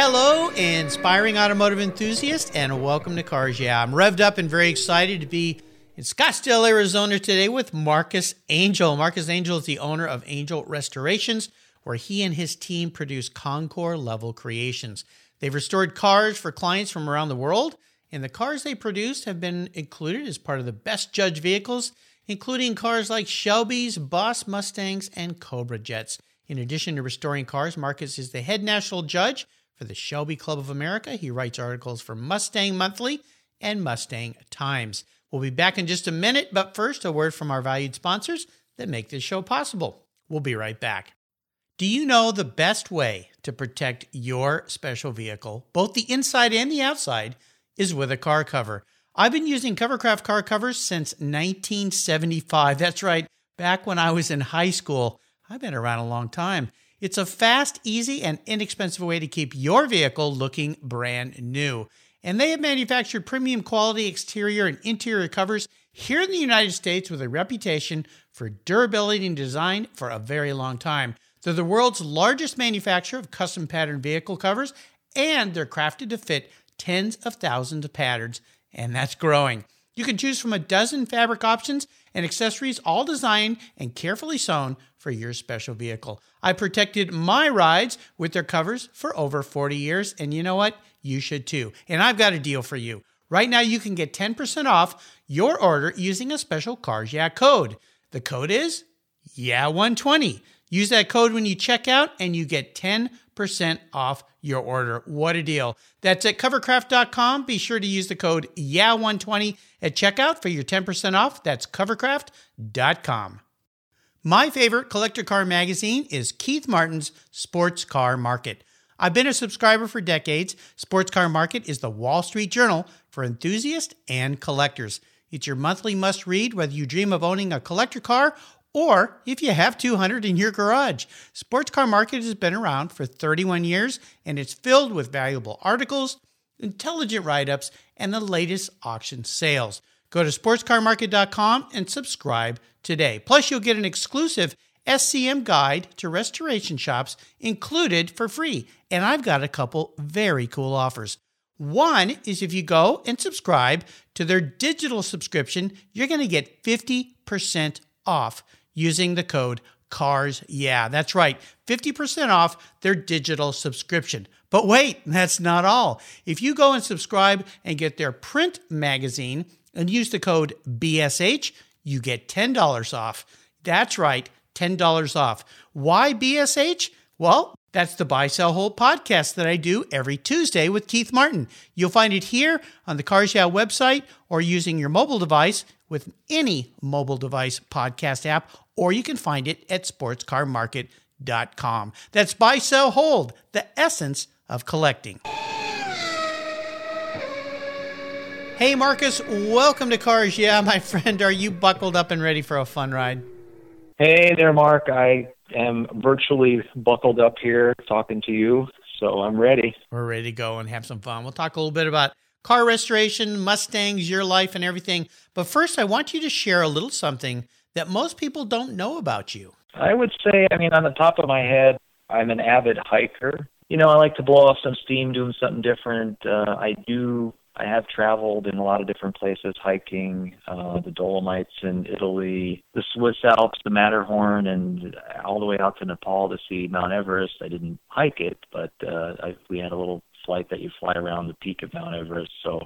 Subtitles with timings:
[0.00, 3.82] Hello, inspiring automotive enthusiast, and welcome to Cars Yeah.
[3.82, 5.60] I'm revved up and very excited to be
[5.96, 8.96] in Scottsdale, Arizona today with Marcus Angel.
[8.96, 11.48] Marcus Angel is the owner of Angel Restorations,
[11.82, 15.04] where he and his team produce Concours level creations.
[15.40, 17.74] They've restored cars for clients from around the world,
[18.12, 21.90] and the cars they produced have been included as part of the best judged vehicles,
[22.28, 26.18] including cars like Shelby's, Boss Mustangs, and Cobra Jets.
[26.46, 30.58] In addition to restoring cars, Marcus is the head national judge for the Shelby Club
[30.58, 31.12] of America.
[31.12, 33.20] He writes articles for Mustang Monthly
[33.60, 35.04] and Mustang Times.
[35.30, 38.46] We'll be back in just a minute, but first, a word from our valued sponsors
[38.76, 40.04] that make this show possible.
[40.28, 41.12] We'll be right back.
[41.78, 46.72] Do you know the best way to protect your special vehicle, both the inside and
[46.72, 47.36] the outside,
[47.76, 48.84] is with a car cover?
[49.14, 52.78] I've been using Covercraft car covers since 1975.
[52.78, 55.20] That's right, back when I was in high school.
[55.48, 56.70] I've been around a long time.
[57.00, 61.86] It's a fast, easy, and inexpensive way to keep your vehicle looking brand new.
[62.24, 67.10] And they have manufactured premium quality exterior and interior covers here in the United States
[67.10, 71.14] with a reputation for durability and design for a very long time.
[71.42, 74.74] They're the world's largest manufacturer of custom pattern vehicle covers,
[75.14, 78.40] and they're crafted to fit tens of thousands of patterns,
[78.72, 79.64] and that's growing.
[79.94, 84.76] You can choose from a dozen fabric options and accessories, all designed and carefully sewn
[84.96, 86.20] for your special vehicle.
[86.42, 90.76] I protected my rides with their covers for over 40 years, and you know what?
[91.02, 91.72] You should too.
[91.88, 93.02] And I've got a deal for you.
[93.30, 97.76] Right now, you can get 10% off your order using a special Cars Yeah code.
[98.10, 98.84] The code is
[99.36, 100.40] Yeah120.
[100.70, 105.02] Use that code when you check out, and you get 10% off your order.
[105.06, 105.76] What a deal.
[106.00, 107.46] That's at covercraft.com.
[107.46, 111.42] Be sure to use the code YEAH120 at checkout for your 10% off.
[111.42, 113.40] That's covercraft.com.
[114.24, 118.64] My favorite collector car magazine is Keith Martin's Sports Car Market.
[118.98, 120.56] I've been a subscriber for decades.
[120.74, 125.00] Sports Car Market is the Wall Street Journal for enthusiasts and collectors.
[125.30, 128.34] It's your monthly must read whether you dream of owning a collector car
[128.74, 131.06] or if you have 200 in your garage.
[131.32, 136.18] Sports Car Market has been around for 31 years and it's filled with valuable articles,
[136.58, 139.82] intelligent write ups, and the latest auction sales.
[140.10, 143.18] Go to sportscarmarket.com and subscribe today.
[143.18, 148.66] Plus, you'll get an exclusive SCM guide to restoration shops included for free.
[148.90, 151.18] And I've got a couple very cool offers.
[151.58, 153.84] One is if you go and subscribe
[154.14, 158.42] to their digital subscription, you're going to get 50% off
[158.74, 160.42] using the code CARS.
[160.48, 161.40] Yeah, that's right.
[161.66, 164.28] 50% off their digital subscription.
[164.50, 166.00] But wait, that's not all.
[166.24, 171.52] If you go and subscribe and get their print magazine and use the code BSH,
[171.84, 173.26] you get $10 off.
[173.62, 175.44] That's right, $10 off.
[175.72, 176.90] Why BSH?
[177.18, 181.48] Well, that's the Buy Sell Hold podcast that I do every Tuesday with Keith Martin.
[181.74, 186.12] You'll find it here on the Cars Yeah website or using your mobile device with
[186.28, 191.92] any mobile device podcast app, or you can find it at sportscarmarket.com.
[192.12, 195.20] That's Buy Sell Hold, the essence of collecting.
[198.56, 201.22] Hey, Marcus, welcome to Cars Yeah, my friend.
[201.22, 203.22] Are you buckled up and ready for a fun ride?
[203.98, 204.88] Hey there, Mark.
[204.92, 208.66] I am virtually buckled up here talking to you,
[208.98, 209.74] so I'm ready.
[209.90, 211.22] We're ready to go and have some fun.
[211.22, 212.12] We'll talk a little bit about
[212.42, 215.08] car restoration, Mustangs, your life, and everything.
[215.34, 218.98] But first, I want you to share a little something that most people don't know
[218.98, 219.54] about you.
[219.74, 221.78] I would say, I mean, on the top of my head,
[222.08, 223.48] I'm an avid hiker.
[223.68, 226.18] You know, I like to blow off some steam doing something different.
[226.24, 230.92] Uh, I do I have traveled in a lot of different places, hiking uh, the
[230.92, 236.28] Dolomites in Italy, the Swiss Alps, the Matterhorn, and all the way out to Nepal
[236.28, 237.34] to see Mount Everest.
[237.42, 240.92] I didn't hike it, but uh, I, we had a little flight that you fly
[240.92, 242.30] around the peak of Mount Everest.
[242.44, 242.60] So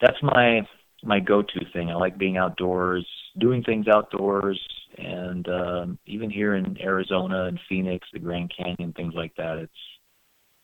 [0.00, 0.62] that's my
[1.04, 1.90] my go-to thing.
[1.90, 3.06] I like being outdoors,
[3.38, 4.58] doing things outdoors,
[4.96, 9.58] and um, even here in Arizona and Phoenix, the Grand Canyon, things like that.
[9.58, 9.72] It's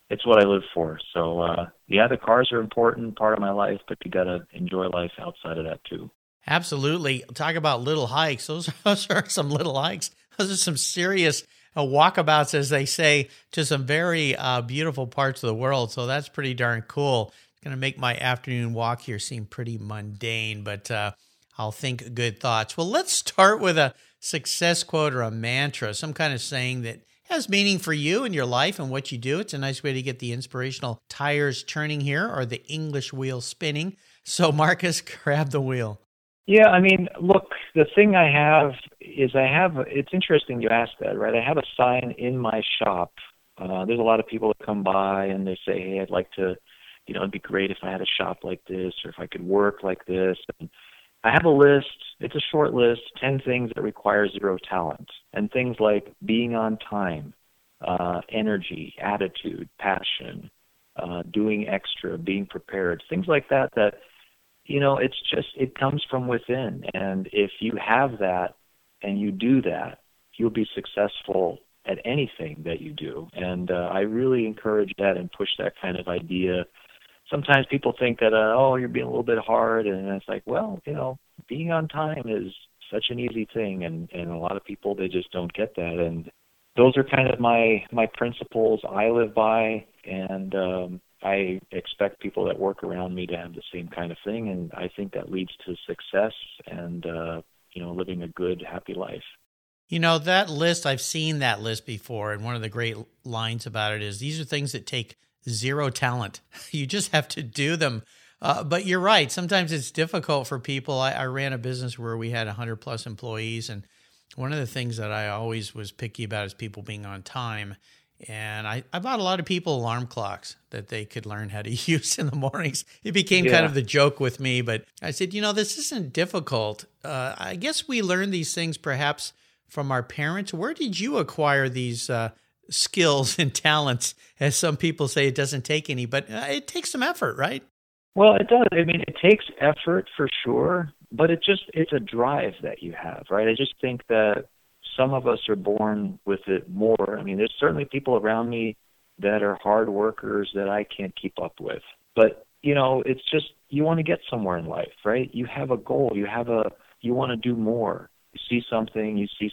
[0.09, 0.99] it's what I live for.
[1.13, 4.47] So uh, yeah, the cars are important part of my life, but you got to
[4.53, 6.11] enjoy life outside of that too.
[6.47, 7.25] Absolutely.
[7.35, 8.47] Talk about little hikes.
[8.47, 10.11] Those, those are some little hikes.
[10.37, 11.45] Those are some serious
[11.77, 15.93] uh, walkabouts, as they say, to some very uh, beautiful parts of the world.
[15.93, 17.33] So that's pretty darn cool.
[17.53, 21.13] It's going to make my afternoon walk here seem pretty mundane, but uh,
[21.59, 22.77] I'll think good thoughts.
[22.77, 27.01] Well, let's start with a success quote or a mantra, some kind of saying that
[27.25, 29.41] has meaning for you and your life and what you do.
[29.41, 33.41] It's a nice way to get the inspirational tires turning here or the English wheel
[33.41, 33.97] spinning.
[34.25, 36.02] So, Marcus, grab the wheel.
[36.47, 40.97] Yeah, I mean, look, the thing I have is I have, it's interesting you asked
[41.01, 41.35] that, right?
[41.35, 43.13] I have a sign in my shop.
[43.59, 46.31] Uh, there's a lot of people that come by and they say, hey, I'd like
[46.33, 46.57] to,
[47.07, 49.27] you know, it'd be great if I had a shop like this or if I
[49.27, 50.37] could work like this.
[50.59, 50.69] And
[51.23, 51.87] I have a list.
[52.19, 55.09] It's a short list, 10 things that require zero talent.
[55.33, 57.35] And things like being on time,
[57.87, 60.51] uh, energy, attitude, passion,
[60.97, 63.95] uh, doing extra, being prepared, things like that, that,
[64.73, 66.85] you know, it's just, it comes from within.
[66.95, 68.55] And if you have that
[69.03, 69.99] and you do that,
[70.37, 73.29] you'll be successful at anything that you do.
[73.35, 76.65] And uh, I really encourage that and push that kind of idea.
[77.31, 79.87] Sometimes people think that uh, oh you're being a little bit hard.
[79.87, 82.53] And it's like well you know being on time is
[82.91, 83.85] such an easy thing.
[83.85, 85.99] And and a lot of people they just don't get that.
[85.99, 86.31] And
[86.77, 89.85] those are kind of my my principles I live by.
[90.05, 94.19] And um I expect people that work around me to have the same kind of
[94.25, 96.33] thing and I think that leads to success
[96.67, 97.43] and uh
[97.73, 99.23] you know living a good happy life.
[99.93, 102.33] You know, that list, I've seen that list before.
[102.33, 105.91] And one of the great lines about it is these are things that take zero
[105.91, 106.41] talent.
[106.71, 108.03] You just have to do them.
[108.41, 109.31] Uh, but you're right.
[109.31, 110.99] Sometimes it's difficult for people.
[110.99, 113.69] I, I ran a business where we had 100 plus employees.
[113.69, 113.87] And
[114.35, 117.77] one of the things that I always was picky about is people being on time.
[118.29, 121.63] And I, I bought a lot of people alarm clocks that they could learn how
[121.63, 122.85] to use in the mornings.
[123.03, 123.53] It became yeah.
[123.53, 126.85] kind of the joke with me, but I said, you know, this isn't difficult.
[127.05, 129.33] Uh, I guess we learn these things perhaps
[129.69, 130.53] from our parents.
[130.53, 132.31] Where did you acquire these uh,
[132.73, 134.15] skills and talents.
[134.41, 137.63] As some people say, it doesn't take any, but uh, it takes some effort, right?
[138.15, 138.67] Well, it does.
[138.73, 142.93] I mean, it takes effort for sure, but it just it's a drive that you
[142.93, 143.49] have, right?
[143.49, 144.47] I just think that
[144.97, 147.19] some of us are born with it more.
[147.19, 148.77] I mean, there's certainly people around me
[149.19, 151.83] that are hard workers that I can't keep up with.
[152.15, 155.31] But, you know, it's just you want to get somewhere in life, right?
[155.33, 156.65] You have a goal, you have a
[157.01, 158.11] you want to do more.
[158.33, 159.51] You see something, you see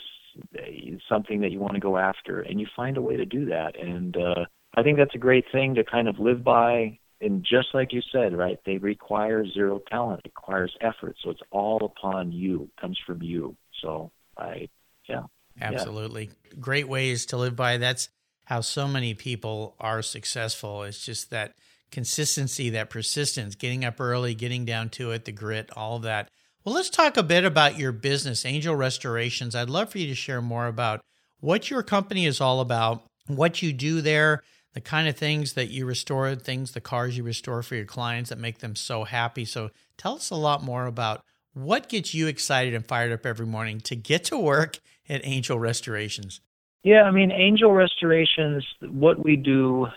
[1.09, 3.79] something that you want to go after, and you find a way to do that.
[3.79, 4.45] And uh,
[4.75, 6.99] I think that's a great thing to kind of live by.
[7.21, 11.17] And just like you said, right, they require zero talent, it requires effort.
[11.23, 13.57] So it's all upon you, it comes from you.
[13.81, 14.69] So I,
[15.09, 15.23] yeah.
[15.61, 16.25] Absolutely.
[16.25, 16.53] Yeah.
[16.59, 17.77] Great ways to live by.
[17.77, 18.09] That's
[18.45, 20.83] how so many people are successful.
[20.83, 21.53] It's just that
[21.91, 26.29] consistency, that persistence, getting up early, getting down to it, the grit, all of that.
[26.63, 29.55] Well, let's talk a bit about your business, Angel Restorations.
[29.55, 31.01] I'd love for you to share more about
[31.39, 35.69] what your company is all about, what you do there, the kind of things that
[35.69, 39.45] you restore, things, the cars you restore for your clients that make them so happy.
[39.45, 41.23] So tell us a lot more about
[41.53, 44.79] what gets you excited and fired up every morning to get to work
[45.09, 46.41] at Angel Restorations.
[46.83, 49.87] Yeah, I mean, Angel Restorations, what we do,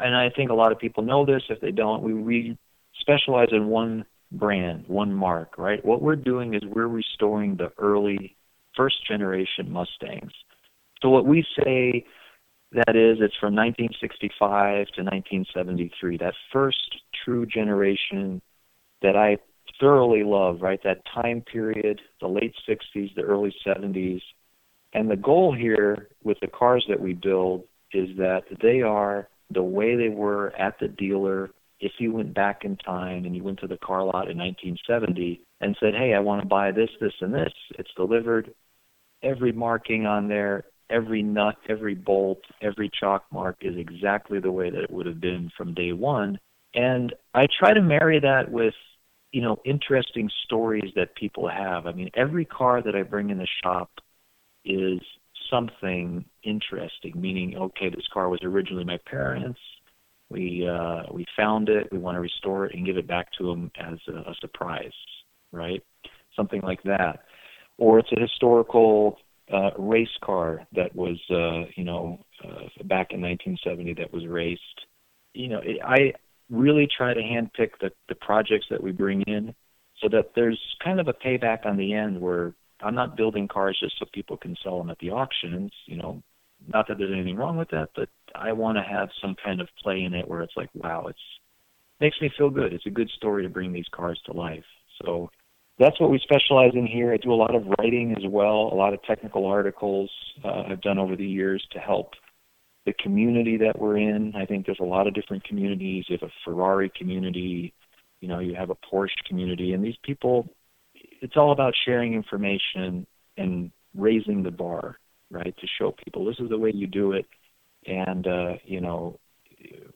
[0.00, 1.42] and I think a lot of people know this.
[1.48, 2.58] If they don't, we, we
[3.00, 5.84] specialize in one brand, one mark, right?
[5.84, 8.36] What we're doing is we're restoring the early
[8.76, 10.32] first generation Mustangs.
[11.02, 12.04] So what we say
[12.72, 18.42] that is it's from 1965 to 1973, that first true generation
[19.02, 19.38] that I
[19.80, 20.80] thoroughly love, right?
[20.84, 24.20] That time period, the late 60s, the early 70s.
[24.98, 27.62] And the goal here with the cars that we build
[27.92, 32.64] is that they are the way they were at the dealer if you went back
[32.64, 36.18] in time and you went to the car lot in 1970 and said, "Hey, I
[36.18, 38.52] want to buy this, this, and this," it's delivered.
[39.22, 44.68] Every marking on there, every nut, every bolt, every chalk mark is exactly the way
[44.68, 46.40] that it would have been from day one.
[46.74, 48.74] And I try to marry that with,
[49.30, 51.86] you know, interesting stories that people have.
[51.86, 54.00] I mean, every car that I bring in the shop
[54.68, 55.00] is
[55.50, 59.58] something interesting, meaning, okay, this car was originally my parents'
[60.30, 63.46] we uh, we found it, we want to restore it and give it back to
[63.46, 64.92] them as a, a surprise,
[65.52, 65.82] right?
[66.36, 67.20] Something like that,
[67.78, 69.18] or it's a historical
[69.52, 74.60] uh, race car that was uh, you know uh, back in 1970 that was raced.
[75.32, 76.12] You know, it, I
[76.50, 79.54] really try to handpick the the projects that we bring in
[80.02, 83.78] so that there's kind of a payback on the end where I'm not building cars
[83.80, 85.72] just so people can sell them at the auctions.
[85.86, 86.22] You know,
[86.66, 89.68] not that there's anything wrong with that, but I want to have some kind of
[89.82, 91.18] play in it where it's like, wow, it's
[92.00, 92.72] makes me feel good.
[92.72, 94.64] It's a good story to bring these cars to life.
[95.02, 95.30] So
[95.78, 97.12] that's what we specialize in here.
[97.12, 100.10] I do a lot of writing as well, a lot of technical articles
[100.44, 102.12] uh, I've done over the years to help
[102.86, 104.32] the community that we're in.
[104.34, 106.04] I think there's a lot of different communities.
[106.08, 107.72] You have a Ferrari community,
[108.20, 110.48] you know, you have a Porsche community, and these people,
[111.20, 113.06] it's all about sharing information
[113.36, 114.98] and raising the bar,
[115.30, 115.54] right?
[115.56, 117.26] To show people this is the way you do it,
[117.86, 119.18] and uh, you know,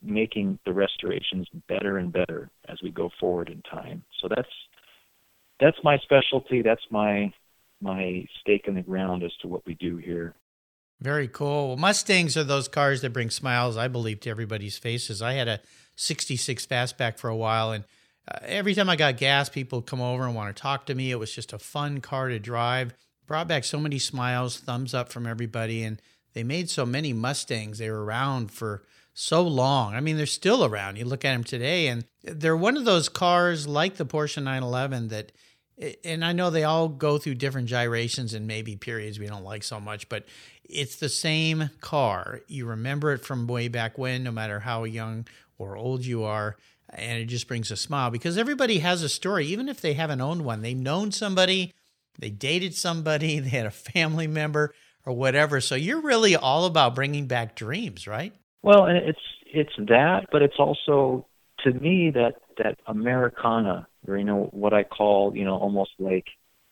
[0.02, 4.02] making the restorations better and better as we go forward in time.
[4.20, 4.48] So that's
[5.60, 6.62] that's my specialty.
[6.62, 7.32] That's my
[7.80, 10.34] my stake in the ground as to what we do here.
[11.00, 11.68] Very cool.
[11.68, 15.20] Well, Mustangs are those cars that bring smiles, I believe, to everybody's faces.
[15.20, 15.60] I had a
[15.96, 17.82] 66 fastback for a while, and
[18.28, 21.10] uh, every time I got gas, people come over and want to talk to me.
[21.10, 22.94] It was just a fun car to drive.
[23.26, 26.00] Brought back so many smiles, thumbs up from everybody, and
[26.34, 27.78] they made so many Mustangs.
[27.78, 28.82] They were around for
[29.14, 29.94] so long.
[29.94, 30.96] I mean, they're still around.
[30.96, 35.08] You look at them today, and they're one of those cars like the Porsche 911
[35.08, 35.32] that
[36.04, 39.62] and I know they all go through different gyrations and maybe periods we don't like
[39.62, 40.24] so much, but
[40.64, 42.40] it's the same car.
[42.46, 45.26] You remember it from way back when, no matter how young
[45.62, 46.56] or old you are,
[46.90, 50.20] and it just brings a smile because everybody has a story, even if they haven't
[50.20, 50.62] owned one.
[50.62, 51.72] They've known somebody,
[52.18, 54.74] they dated somebody, they had a family member
[55.06, 55.60] or whatever.
[55.60, 58.32] So you're really all about bringing back dreams, right?
[58.62, 61.26] Well, it's it's that, but it's also
[61.64, 66.26] to me that that Americana, or you know what I call you know almost like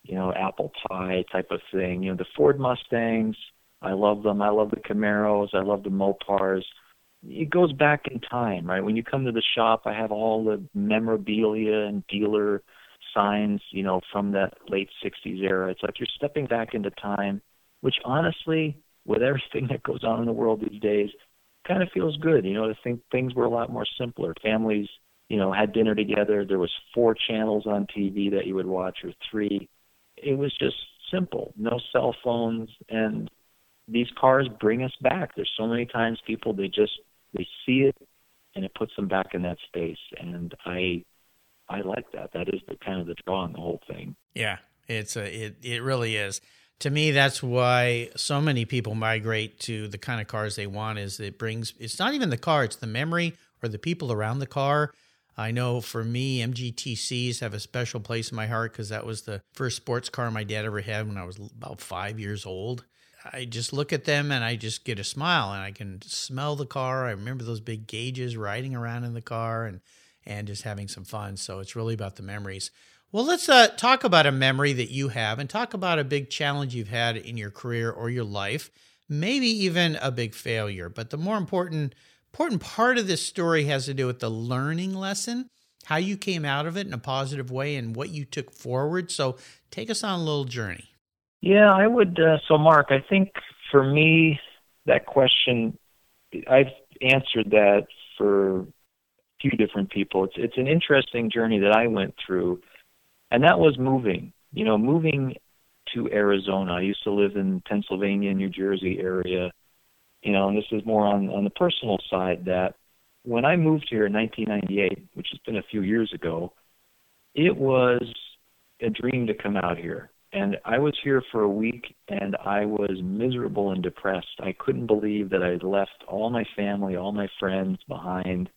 [0.04, 2.02] you know apple pie type of thing.
[2.02, 3.36] You know the Ford Mustangs,
[3.82, 4.42] I love them.
[4.42, 5.54] I love the Camaros.
[5.54, 6.64] I love the Mopars.
[7.26, 8.82] It goes back in time, right?
[8.82, 12.62] When you come to the shop, I have all the memorabilia and dealer
[13.14, 15.70] signs, you know, from that late '60s era.
[15.70, 17.42] It's like you're stepping back into time,
[17.82, 21.10] which honestly, with everything that goes on in the world these days,
[21.66, 22.44] kind of feels good.
[22.44, 24.34] You know, to think things were a lot more simpler.
[24.42, 24.88] Families
[25.30, 26.44] you know, had dinner together.
[26.44, 29.68] There was four channels on TV that you would watch or three.
[30.16, 30.74] It was just
[31.10, 31.54] simple.
[31.56, 33.30] No cell phones and
[33.88, 35.34] these cars bring us back.
[35.34, 36.92] There's so many times people they just
[37.34, 37.96] they see it
[38.54, 41.04] and it puts them back in that space and I
[41.68, 42.32] I like that.
[42.32, 44.16] That is the kind of the draw on the whole thing.
[44.34, 44.58] Yeah,
[44.88, 46.40] it's a it it really is.
[46.80, 50.98] To me, that's why so many people migrate to the kind of cars they want.
[50.98, 51.74] Is it brings?
[51.78, 54.92] It's not even the car; it's the memory or the people around the car
[55.40, 59.22] I know for me, MGTCs have a special place in my heart because that was
[59.22, 62.84] the first sports car my dad ever had when I was about five years old.
[63.24, 66.56] I just look at them and I just get a smile and I can smell
[66.56, 67.06] the car.
[67.06, 69.80] I remember those big gauges riding around in the car and
[70.26, 71.36] and just having some fun.
[71.36, 72.70] So it's really about the memories.
[73.10, 76.30] Well, let's uh, talk about a memory that you have and talk about a big
[76.30, 78.70] challenge you've had in your career or your life,
[79.08, 80.88] maybe even a big failure.
[80.88, 81.94] But the more important
[82.32, 85.48] important part of this story has to do with the learning lesson,
[85.86, 89.10] how you came out of it in a positive way, and what you took forward.
[89.10, 89.36] So
[89.70, 90.89] take us on a little journey.
[91.40, 92.18] Yeah, I would.
[92.20, 93.32] Uh, so, Mark, I think
[93.70, 94.38] for me,
[94.86, 95.78] that question,
[96.48, 97.86] I've answered that
[98.18, 98.66] for a
[99.40, 100.24] few different people.
[100.24, 102.60] It's it's an interesting journey that I went through,
[103.30, 104.32] and that was moving.
[104.52, 105.34] You know, moving
[105.94, 106.74] to Arizona.
[106.74, 109.50] I used to live in Pennsylvania, New Jersey area,
[110.22, 112.74] you know, and this is more on on the personal side that
[113.24, 116.52] when I moved here in 1998, which has been a few years ago,
[117.34, 118.02] it was
[118.80, 120.09] a dream to come out here.
[120.32, 124.40] And I was here for a week and I was miserable and depressed.
[124.40, 128.48] I couldn't believe that I had left all my family, all my friends behind.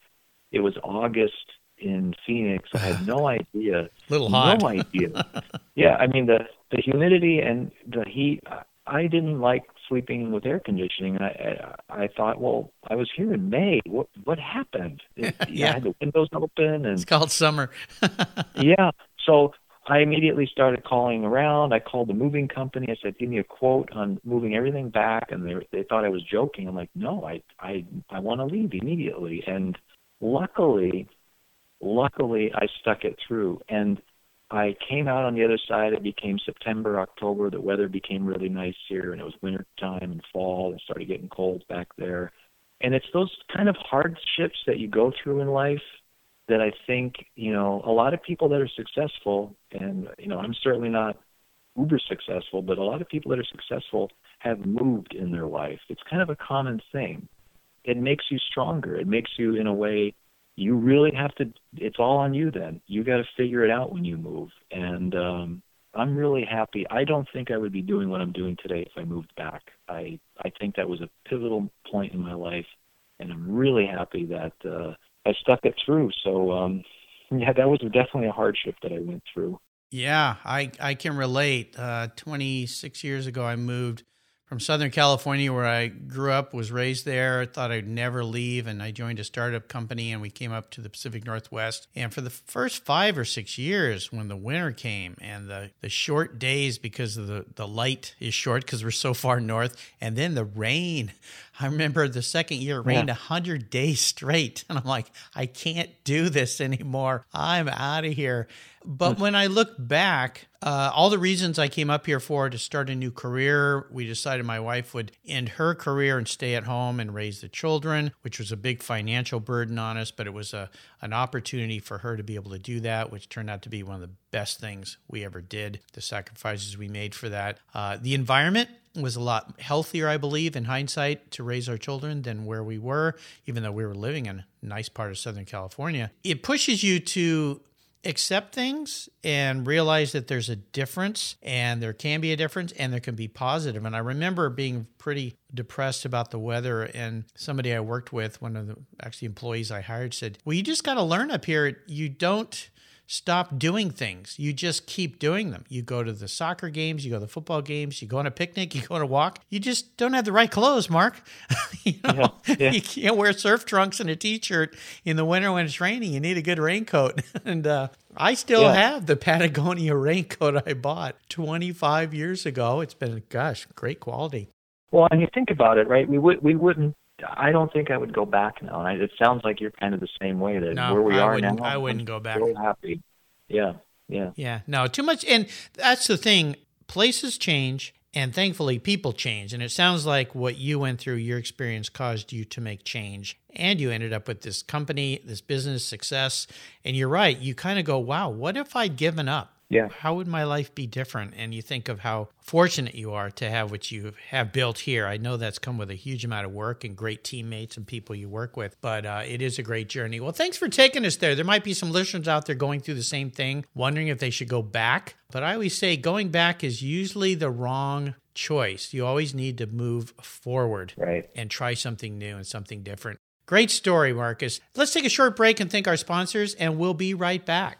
[0.51, 1.33] It was August
[1.79, 2.69] in Phoenix.
[2.73, 3.89] I had no idea.
[4.09, 4.61] Little hot.
[4.61, 5.25] No idea.
[5.75, 6.39] yeah, I mean the
[6.71, 8.41] the humidity and the heat.
[8.85, 13.09] I didn't like sleeping with air conditioning, and I I, I thought, well, I was
[13.15, 13.81] here in May.
[13.85, 15.01] What what happened?
[15.15, 17.71] It, yeah, I had the windows open, and it's called summer.
[18.55, 18.91] yeah,
[19.25, 19.53] so
[19.87, 21.73] I immediately started calling around.
[21.73, 22.87] I called the moving company.
[22.89, 26.09] I said, "Give me a quote on moving everything back," and they they thought I
[26.09, 26.67] was joking.
[26.67, 29.77] I'm like, "No, I I I want to leave immediately." And
[30.21, 31.07] luckily,
[31.81, 33.61] luckily, I stuck it through.
[33.67, 34.01] And
[34.51, 35.93] I came out on the other side.
[35.93, 37.49] It became September, October.
[37.49, 40.71] The weather became really nice here, and it was winter time and fall.
[40.71, 42.31] and started getting cold back there.
[42.81, 45.81] And it's those kind of hardships that you go through in life
[46.47, 50.39] that I think, you know, a lot of people that are successful, and, you know,
[50.39, 51.17] I'm certainly not
[51.77, 55.79] uber successful, but a lot of people that are successful have moved in their life.
[55.89, 57.27] It's kind of a common thing.
[57.83, 58.95] It makes you stronger.
[58.97, 60.13] It makes you, in a way,
[60.55, 63.91] you really have to it's all on you then you got to figure it out
[63.91, 65.61] when you move and um
[65.95, 68.91] i'm really happy i don't think i would be doing what i'm doing today if
[68.95, 72.65] i moved back i i think that was a pivotal point in my life
[73.19, 74.93] and i'm really happy that uh
[75.25, 76.83] i stuck it through so um
[77.31, 79.59] yeah that was definitely a hardship that i went through
[79.93, 81.75] Yeah, I, I can relate.
[81.77, 84.01] Uh, 26 years ago, I moved
[84.45, 87.45] from Southern California, where I grew up, was raised there.
[87.45, 90.81] Thought I'd never leave, and I joined a startup company, and we came up to
[90.81, 91.87] the Pacific Northwest.
[91.95, 95.89] And for the first five or six years, when the winter came and the, the
[95.89, 100.15] short days because of the, the light is short because we're so far north, and
[100.15, 101.13] then the rain.
[101.59, 103.29] I remember the second year it rained a yeah.
[103.29, 107.25] 100 days straight, and I'm like, I can't do this anymore.
[107.33, 108.47] I'm out of here.
[108.85, 112.57] But when I look back, uh, all the reasons I came up here for to
[112.57, 116.65] start a new career, we decided my wife would end her career and stay at
[116.65, 120.33] home and raise the children, which was a big financial burden on us, but it
[120.33, 120.69] was a
[121.03, 123.83] an opportunity for her to be able to do that, which turned out to be
[123.83, 125.81] one of the best things we ever did.
[125.91, 130.55] The sacrifices we made for that, uh, the environment was a lot healthier, I believe,
[130.55, 134.27] in hindsight, to raise our children than where we were, even though we were living
[134.27, 136.11] in a nice part of Southern California.
[136.23, 137.59] It pushes you to
[138.05, 142.91] accept things and realize that there's a difference and there can be a difference and
[142.91, 143.85] there can be positive.
[143.85, 148.55] And I remember being pretty depressed about the weather and somebody I worked with, one
[148.55, 151.81] of the actually employees I hired said, "Well, you just got to learn up here.
[151.87, 152.69] You don't
[153.05, 154.35] stop doing things.
[154.37, 155.65] You just keep doing them.
[155.69, 158.27] You go to the soccer games, you go to the football games, you go on
[158.27, 159.39] a picnic, you go on a walk.
[159.49, 161.21] You just don't have the right clothes, Mark.
[161.83, 162.71] you, know, yeah, yeah.
[162.73, 166.13] you can't wear surf trunks and a t-shirt in the winter when it's raining.
[166.13, 167.21] You need a good raincoat.
[167.45, 168.73] and uh, I still yeah.
[168.73, 172.81] have the Patagonia raincoat I bought 25 years ago.
[172.81, 174.49] It's been, gosh, great quality.
[174.91, 176.07] Well, and you think about it, right?
[176.07, 176.95] We would we wouldn't
[177.27, 178.79] I don't think I would go back now.
[178.79, 180.59] And I, it sounds like you're kind of the same way.
[180.59, 182.39] That no, where we I are now, I wouldn't go back.
[182.57, 183.01] Happy.
[183.47, 183.73] Yeah,
[184.07, 184.61] yeah, yeah.
[184.67, 185.25] No, too much.
[185.25, 186.55] And that's the thing.
[186.87, 189.53] Places change, and thankfully, people change.
[189.53, 193.39] And it sounds like what you went through, your experience caused you to make change.
[193.55, 196.45] And you ended up with this company, this business success.
[196.83, 197.37] And you're right.
[197.37, 199.52] You kind of go, wow, what if I'd given up?
[199.73, 199.89] Yeah.
[199.99, 201.33] how would my life be different?
[201.37, 205.05] And you think of how fortunate you are to have what you have built here.
[205.05, 208.15] I know that's come with a huge amount of work and great teammates and people
[208.15, 210.19] you work with, but uh, it is a great journey.
[210.19, 211.35] Well, thanks for taking us there.
[211.35, 214.29] There might be some listeners out there going through the same thing, wondering if they
[214.29, 215.15] should go back.
[215.31, 218.93] But I always say going back is usually the wrong choice.
[218.93, 221.29] You always need to move forward right.
[221.35, 223.19] and try something new and something different.
[223.45, 224.61] Great story, Marcus.
[224.75, 227.79] Let's take a short break and thank our sponsors, and we'll be right back.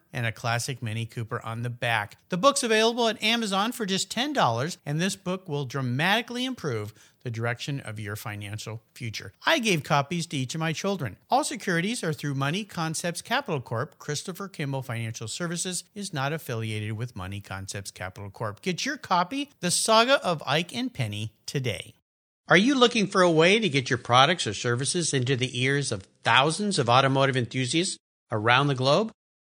[0.13, 2.17] and a classic Mini Cooper on the back.
[2.29, 6.93] The book's available at Amazon for just $10, and this book will dramatically improve
[7.23, 9.31] the direction of your financial future.
[9.45, 11.17] I gave copies to each of my children.
[11.29, 13.97] All securities are through Money Concepts Capital Corp.
[13.99, 18.61] Christopher Kimball Financial Services is not affiliated with Money Concepts Capital Corp.
[18.61, 21.93] Get your copy, The Saga of Ike and Penny, today.
[22.47, 25.91] Are you looking for a way to get your products or services into the ears
[25.91, 27.97] of thousands of automotive enthusiasts
[28.31, 29.11] around the globe?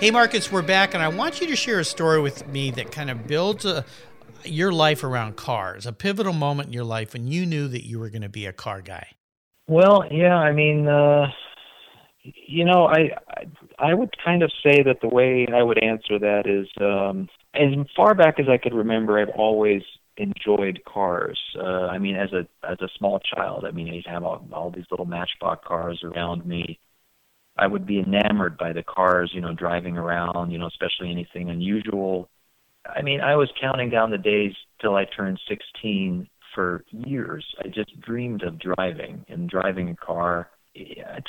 [0.00, 2.92] Hey, Marcus, we're back, and I want you to share a story with me that
[2.92, 3.84] kind of builds a,
[4.44, 7.98] your life around cars, a pivotal moment in your life when you knew that you
[7.98, 9.08] were going to be a car guy.
[9.66, 11.26] Well, yeah, I mean, uh,
[12.22, 13.10] you know, I,
[13.80, 17.72] I would kind of say that the way I would answer that is, um, as
[17.96, 19.82] far back as I could remember, I've always
[20.16, 21.40] enjoyed cars.
[21.58, 24.86] Uh, I mean, as a as a small child, I mean, have all, all these
[24.92, 26.78] little Matchbox cars around me.
[27.58, 31.50] I would be enamored by the cars, you know, driving around, you know, especially anything
[31.50, 32.28] unusual.
[32.86, 37.44] I mean, I was counting down the days till I turned 16 for years.
[37.58, 40.50] I just dreamed of driving and driving a car.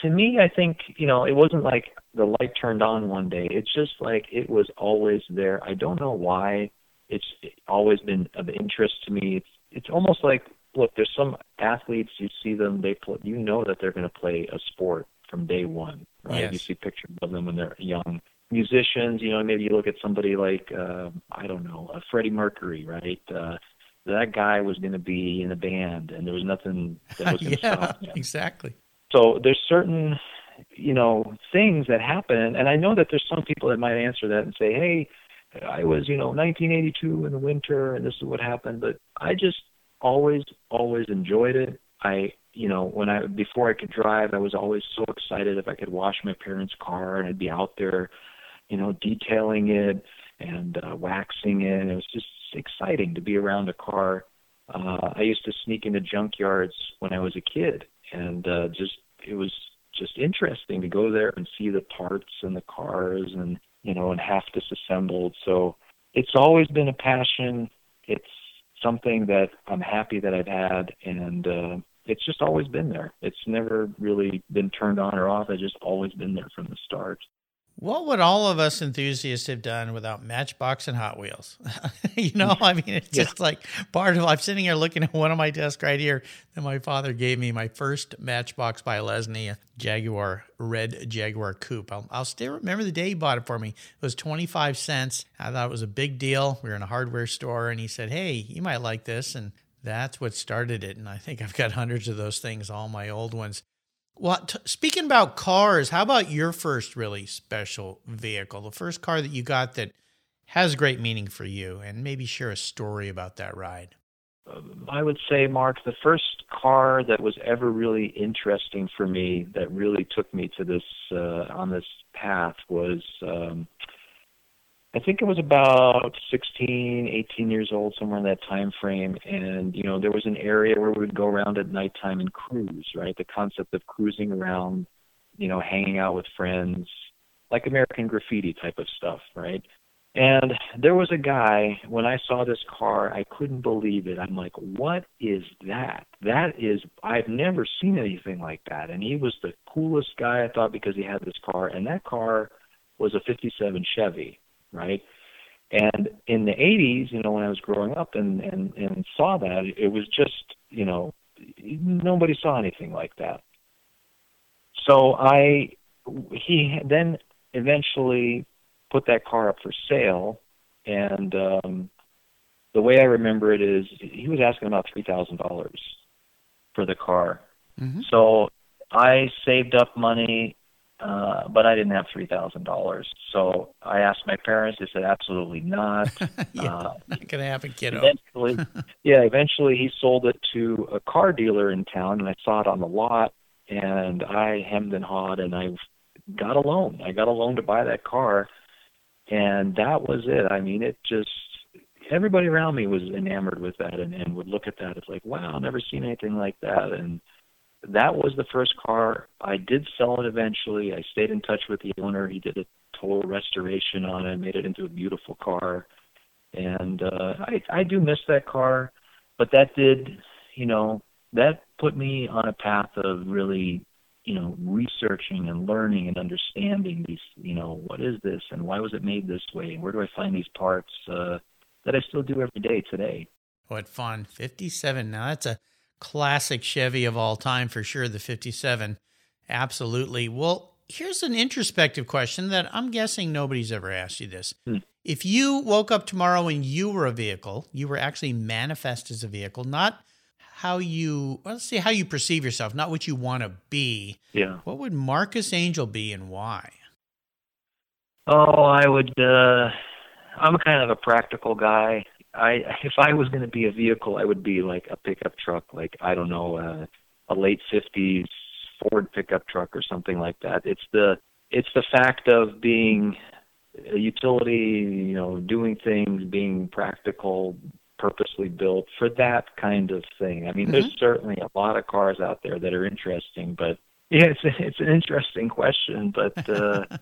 [0.02, 3.48] To me, I think, you know, it wasn't like the light turned on one day.
[3.50, 5.64] It's just like it was always there.
[5.64, 6.72] I don't know why.
[7.10, 7.26] It's
[7.68, 9.38] always been of interest to me.
[9.38, 10.44] It's it's almost like
[10.76, 14.20] look, there's some athletes you see them they play, you know that they're going to
[14.20, 16.42] play a sport from day one, right?
[16.42, 16.54] Yes.
[16.54, 18.22] You see pictures of them when they're young.
[18.52, 22.32] Musicians, you know, maybe you look at somebody like uh, I don't know, uh, Freddie
[22.32, 23.22] Mercury, right?
[23.34, 23.58] Uh,
[24.06, 27.42] that guy was going to be in a band, and there was nothing that was
[27.42, 28.12] going to yeah, stop him.
[28.16, 28.74] exactly.
[29.12, 30.20] So there's certain,
[30.72, 34.28] you know, things that happen, and I know that there's some people that might answer
[34.30, 35.10] that and say, "Hey,
[35.62, 39.34] I was, you know, 1982 in the winter, and this is what happened." But I
[39.34, 39.62] just
[40.02, 41.80] always, always enjoyed it.
[42.02, 45.70] I, you know, when I before I could drive, I was always so excited if
[45.70, 48.10] I could wash my parents' car, and I'd be out there,
[48.68, 50.04] you know, detailing it
[50.42, 51.88] and uh, waxing it.
[51.88, 54.26] It was just exciting to be around a car.
[54.68, 58.98] Uh, I used to sneak into junkyards when I was a kid, and uh, just
[59.26, 59.54] it was
[59.98, 64.12] just interesting to go there and see the parts and the cars and you know
[64.12, 65.34] and half disassembled.
[65.46, 65.78] So
[66.14, 67.70] it's always been a passion.
[68.06, 68.26] It's
[68.84, 71.78] something that I'm happy that I've had, and uh,
[72.10, 73.14] it's just always been there.
[73.22, 75.50] It's never really been turned on or off.
[75.50, 77.20] It's just always been there from the start.
[77.82, 81.58] What would all of us enthusiasts have done without Matchbox and Hot Wheels?
[82.18, 83.24] you know, I mean, it's Yeah.
[83.24, 83.60] just like
[83.94, 84.26] part of.
[84.26, 86.22] I'm sitting here looking at one of my desks right here
[86.56, 91.90] that my father gave me, my first Matchbox by Lesney, Jaguar red Jaguar coupe.
[91.94, 93.70] I'll, I'll still remember the day he bought it for me.
[93.70, 95.24] It was 25 cents.
[95.40, 96.60] I thought it was a big deal.
[96.62, 99.54] We were in a hardware store, and he said, "Hey, you might like this," and
[99.84, 100.98] that's what started it.
[100.98, 103.64] And I think I've got hundreds of those things, all my old ones.
[104.16, 108.62] Well, t- speaking about cars, how about your first really special vehicle?
[108.62, 109.92] The first car that you got that
[110.48, 113.96] has great meaning for you, and maybe share a story about that ride.
[114.88, 119.72] I would say, Mark, the first car that was ever really interesting for me, that
[119.72, 123.68] really took me to this uh, on this path, was um,
[124.96, 129.18] I think it was about 16, 18 years old, somewhere in that time frame.
[129.24, 132.34] And you know, there was an area where we would go around at nighttime and
[132.34, 132.88] cruise.
[132.96, 134.88] Right, the concept of cruising around,
[135.38, 136.88] you know, hanging out with friends,
[137.52, 139.20] like American Graffiti type of stuff.
[139.36, 139.64] Right.
[140.16, 144.18] And there was a guy, when I saw this car, I couldn't believe it.
[144.18, 146.08] I'm like, what is that?
[146.22, 148.90] That is, I've never seen anything like that.
[148.90, 151.68] And he was the coolest guy, I thought, because he had this car.
[151.68, 152.50] And that car
[152.98, 154.40] was a 57 Chevy,
[154.72, 155.02] right?
[155.72, 159.38] And in the 80s, you know, when I was growing up and, and, and saw
[159.38, 161.14] that, it was just, you know,
[161.62, 163.42] nobody saw anything like that.
[164.88, 165.70] So I,
[166.32, 167.18] he then
[167.54, 168.46] eventually
[168.92, 170.42] put that car up for sale,
[170.86, 171.90] and um,
[172.74, 175.80] the way I remember it is he was asking about three thousand dollars
[176.74, 177.42] for the car.
[177.80, 178.02] Mhm.
[178.10, 178.50] So
[178.92, 180.56] I saved up money,
[181.00, 183.08] uh, but I didn't have three thousand dollars.
[183.32, 184.78] So I asked my parents.
[184.80, 186.10] They said absolutely not.
[186.54, 187.98] yeah, Uh, not gonna happen, kiddo.
[188.00, 188.66] eventually,
[189.04, 192.68] yeah, eventually he sold it to a car dealer in town, and I saw it
[192.68, 193.34] on the lot,
[193.70, 195.70] and I hemmed and hawed, and I
[196.36, 197.02] got a loan.
[197.04, 198.50] I got a loan to buy that car,
[199.30, 200.52] and that was it.
[200.52, 201.30] I mean, it just
[202.12, 204.98] everybody around me was enamored with that, and, and would look at that.
[204.98, 207.22] It's like, wow, I've never seen anything like that, and
[207.88, 209.28] that was the first car.
[209.42, 210.94] I did sell it eventually.
[210.94, 212.28] I stayed in touch with the owner.
[212.28, 212.66] He did a
[213.00, 215.88] total restoration on it, made it into a beautiful car
[216.54, 218.92] and uh I I do miss that car,
[219.38, 220.18] but that did,
[220.56, 221.02] you know,
[221.34, 223.86] that put me on a path of really,
[224.24, 228.80] you know, researching and learning and understanding these, you know, what is this and why
[228.80, 231.38] was it made this way and where do I find these parts uh
[231.86, 233.28] that I still do every day today.
[233.68, 234.26] What fun!
[234.26, 235.12] Fifty-seven.
[235.12, 235.60] Now that's a
[236.00, 238.08] classic Chevy of all time for sure.
[238.08, 238.98] The fifty-seven,
[239.50, 240.30] absolutely.
[240.30, 244.54] Well, here's an introspective question that I'm guessing nobody's ever asked you this.
[244.66, 244.78] Hmm.
[245.06, 249.24] If you woke up tomorrow and you were a vehicle, you were actually manifest as
[249.24, 250.02] a vehicle, not
[250.56, 254.20] how you well, let's see how you perceive yourself, not what you want to be.
[254.34, 254.60] Yeah.
[254.66, 256.72] What would Marcus Angel be and why?
[258.28, 259.70] Oh, I would uh
[260.38, 262.06] I'm kind of a practical guy.
[262.34, 265.34] I if I was going to be a vehicle, I would be like a pickup
[265.38, 266.86] truck, like I don't know, uh,
[267.30, 268.26] a late 50s
[268.82, 270.62] Ford pickup truck or something like that.
[270.66, 271.18] It's the
[271.52, 273.16] it's the fact of being
[273.92, 277.56] a utility, you know, doing things, being practical,
[277.98, 280.48] purposely built for that kind of thing.
[280.48, 283.78] I mean, there's certainly a lot of cars out there that are interesting, but
[284.10, 286.86] yeah, it's it's an interesting question, but uh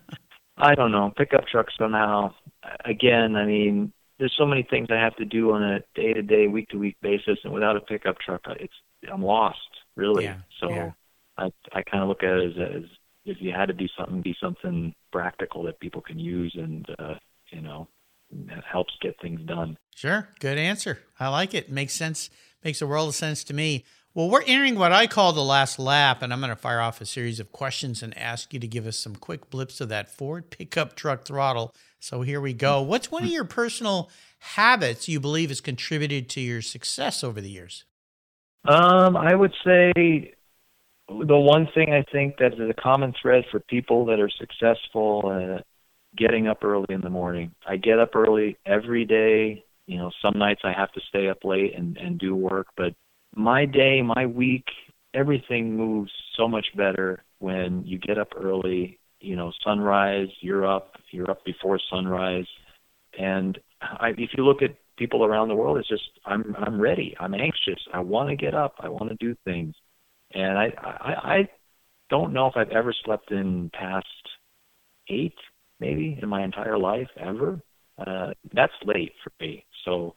[0.58, 1.14] I don't know.
[1.16, 2.34] Pickup truck somehow.
[2.84, 6.22] Again, I mean, there's so many things I have to do on a day to
[6.22, 8.74] day, week to week basis, and without a pickup truck, it's
[9.12, 9.60] I'm lost
[9.96, 10.26] really.
[10.26, 10.92] Yeah, so yeah.
[11.38, 12.90] I I kind of look at it as, as
[13.26, 17.16] if you had to do something, be something practical that people can use and uh,
[17.52, 17.88] you know
[18.32, 19.78] that helps get things done.
[19.96, 21.00] Sure, good answer.
[21.20, 21.72] I like it.
[21.72, 22.30] Makes sense.
[22.64, 23.86] Makes a world of sense to me.
[24.14, 27.02] Well, we're entering what I call the last lap, and I'm going to fire off
[27.02, 30.10] a series of questions and ask you to give us some quick blips of that
[30.10, 31.74] Ford pickup truck throttle.
[32.00, 32.82] So here we go.
[32.82, 37.50] What's one of your personal habits you believe has contributed to your success over the
[37.50, 37.86] years?
[38.66, 40.34] Um, I would say
[41.10, 45.22] the one thing I think that is a common thread for people that are successful
[45.26, 45.62] uh,
[46.16, 47.52] getting up early in the morning.
[47.68, 49.64] I get up early every day.
[49.86, 52.94] You know, some nights I have to stay up late and and do work, but
[53.36, 54.66] my day, my week,
[55.14, 59.00] everything moves so much better when you get up early.
[59.20, 62.46] You know, sunrise, you're up, you're up before sunrise,
[63.18, 67.16] and I, if you look at people around the world, it's just I'm I'm ready,
[67.20, 69.76] I'm anxious, I want to get up, I want to do things,
[70.34, 71.50] and I I, I
[72.10, 74.06] don't know if I've ever slept in past
[75.10, 75.36] eight,
[75.80, 77.60] maybe in my entire life ever.
[77.98, 79.66] Uh, that's late for me.
[79.84, 80.14] So,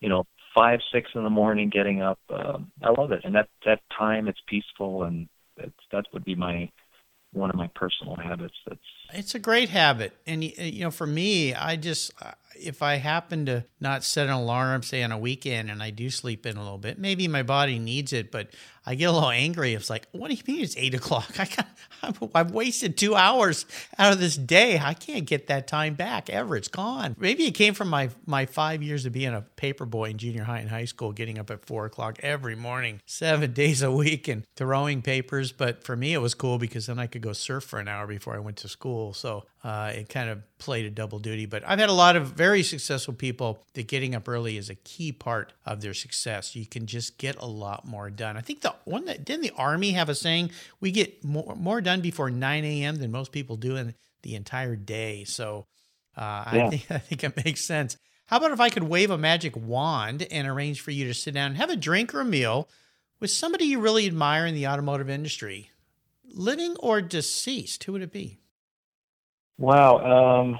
[0.00, 0.24] you know,
[0.54, 2.18] five, six in the morning, getting up.
[2.30, 6.34] Um, I love it, and that that time it's peaceful, and that's that would be
[6.34, 6.68] my
[7.32, 8.54] one of my personal habits.
[8.66, 8.80] That's
[9.14, 12.12] it's a great habit, and you know, for me, I just
[12.56, 16.10] if I happen to not set an alarm, say on a weekend, and I do
[16.10, 18.48] sleep in a little bit, maybe my body needs it, but
[18.84, 19.74] I get a little angry.
[19.74, 21.30] It's like, what do you mean it's eight o'clock?
[21.38, 23.64] I got, I've wasted two hours
[23.98, 24.78] out of this day.
[24.78, 26.56] I can't get that time back ever.
[26.56, 27.14] It's gone.
[27.18, 30.44] Maybe it came from my my five years of being a paper boy in junior
[30.44, 34.26] high and high school, getting up at four o'clock every morning, seven days a week,
[34.26, 35.52] and throwing papers.
[35.52, 38.06] But for me, it was cool because then I could go surf for an hour
[38.06, 39.12] before I went to school.
[39.12, 41.44] So uh, it kind of played a double duty.
[41.46, 44.76] But I've had a lot of very successful people that getting up early is a
[44.76, 46.54] key part of their success.
[46.54, 48.36] You can just get a lot more done.
[48.36, 51.80] I think the one that didn't the army have a saying we get more more
[51.80, 52.96] done before 9 a.m.
[52.96, 55.24] than most people do in the entire day.
[55.24, 55.66] So
[56.16, 56.66] uh, yeah.
[56.66, 57.96] I think I think it makes sense.
[58.26, 61.34] How about if I could wave a magic wand and arrange for you to sit
[61.34, 62.68] down and have a drink or a meal
[63.20, 65.70] with somebody you really admire in the automotive industry,
[66.32, 67.84] living or deceased?
[67.84, 68.38] Who would it be?
[69.58, 69.98] Wow.
[70.42, 70.58] Um,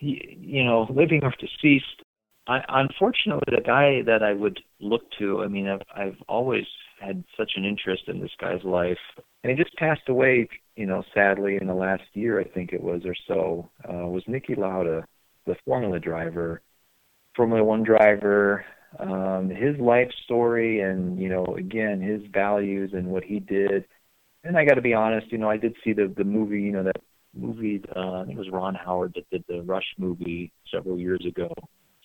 [0.00, 2.02] you, you know, living or deceased.
[2.46, 6.64] I, unfortunately, the guy that I would look to, I mean, I've, I've always
[7.00, 8.98] had such an interest in this guy's life,
[9.42, 12.82] and he just passed away, you know, sadly in the last year, I think it
[12.82, 13.70] was or so.
[13.88, 15.04] Uh, was Niki Lauda,
[15.46, 16.60] the Formula driver,
[17.36, 18.64] Formula One driver.
[18.98, 23.84] Um, his life story, and you know, again, his values and what he did.
[24.42, 26.72] And I got to be honest, you know, I did see the the movie, you
[26.72, 26.96] know, that
[27.34, 27.82] movie.
[27.94, 31.52] Uh, I think it was Ron Howard that did the Rush movie several years ago.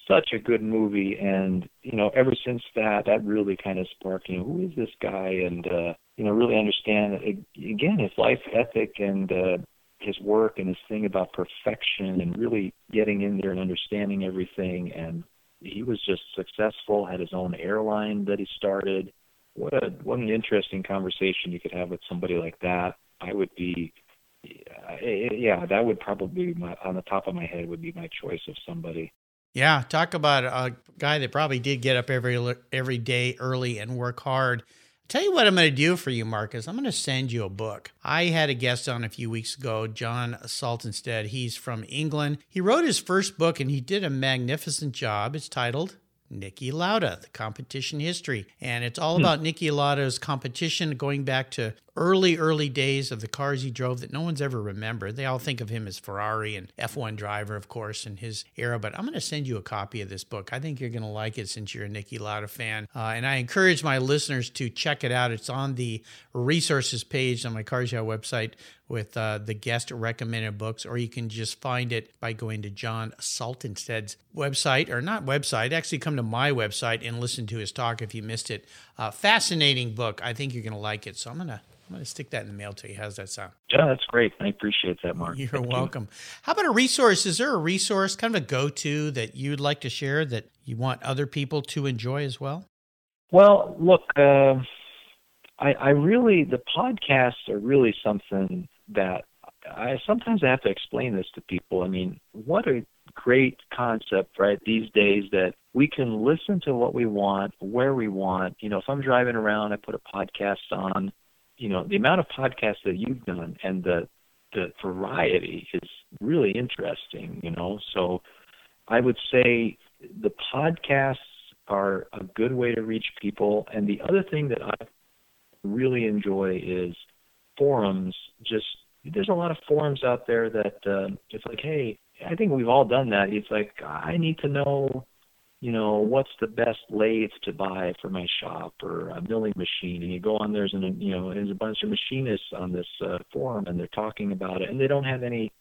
[0.07, 4.29] Such a good movie, and you know, ever since that, that really kind of sparked.
[4.29, 5.29] You know, who is this guy?
[5.29, 9.57] And uh, you know, really understand again his life ethic and uh,
[9.99, 14.91] his work and his thing about perfection and really getting in there and understanding everything.
[14.93, 15.23] And
[15.59, 17.05] he was just successful.
[17.05, 19.11] Had his own airline that he started.
[19.55, 22.95] What a what an interesting conversation you could have with somebody like that.
[23.21, 23.91] I would be
[25.45, 28.10] yeah, that would probably be my, on the top of my head would be my
[28.19, 29.13] choice of somebody.
[29.53, 33.95] Yeah, talk about a guy that probably did get up every every day early and
[33.95, 34.62] work hard.
[34.62, 36.67] I'll tell you what I'm going to do for you, Marcus.
[36.67, 37.91] I'm going to send you a book.
[38.03, 41.27] I had a guest on a few weeks ago, John Saltonstead.
[41.27, 42.39] He's from England.
[42.49, 45.36] He wrote his first book and he did a magnificent job.
[45.36, 45.97] It's titled
[46.34, 48.47] Niki Lauda, the competition history.
[48.60, 49.21] And it's all hmm.
[49.21, 54.01] about Niki Lauda's competition going back to early, early days of the cars he drove
[54.01, 55.15] that no one's ever remembered.
[55.15, 58.79] They all think of him as Ferrari and F1 driver, of course, in his era.
[58.79, 60.51] But I'm going to send you a copy of this book.
[60.51, 62.88] I think you're going to like it since you're a Niki Lauda fan.
[62.95, 65.31] Uh, and I encourage my listeners to check it out.
[65.31, 66.03] It's on the
[66.34, 68.53] resources page on my Cars Yeah website
[68.88, 72.69] with uh, the guest recommended books, or you can just find it by going to
[72.69, 77.71] John Saltonstead's website, or not website, actually come to my website and listen to his
[77.71, 78.65] talk if you missed it.
[78.97, 80.21] Uh, fascinating book.
[80.23, 81.17] I think you're going to like it.
[81.17, 82.95] So I'm going to I'm going to stick that in the mail to you.
[82.95, 83.51] How's that sound?
[83.69, 84.34] Yeah, that's great.
[84.39, 85.38] I appreciate that, Mark.
[85.38, 86.03] You're Thank welcome.
[86.10, 86.17] You.
[86.41, 87.27] How about a resource?
[87.27, 90.49] Is there a resource, kind of a go to that you'd like to share that
[90.63, 92.67] you want other people to enjoy as well?
[93.31, 94.55] Well, look, uh,
[95.60, 99.25] I, I really, the podcasts are really something that
[99.69, 101.84] I sometimes I have to explain this to people.
[101.84, 104.60] I mean, what a great concept, right?
[104.65, 108.56] These days that we can listen to what we want, where we want.
[108.60, 111.12] You know, if I'm driving around, I put a podcast on.
[111.58, 114.08] You know, the amount of podcasts that you've done and the
[114.54, 115.89] the variety is
[116.21, 117.39] really interesting.
[117.43, 118.21] You know, so
[118.88, 119.78] I would say
[120.21, 121.15] the podcasts
[121.67, 123.67] are a good way to reach people.
[123.73, 124.86] And the other thing that I
[125.63, 126.95] really enjoy is
[127.58, 128.65] forums just
[129.13, 132.69] there's a lot of forums out there that uh, it's like, hey, I think we've
[132.69, 133.30] all done that.
[133.30, 135.06] It's like I need to know,
[135.62, 140.04] you know, what's the best lathe to buy for my shop or a milling machine.
[140.04, 142.88] And you go on there's an you know there's a bunch of machinists on this
[143.06, 145.51] uh, forum and they're talking about it and they don't have any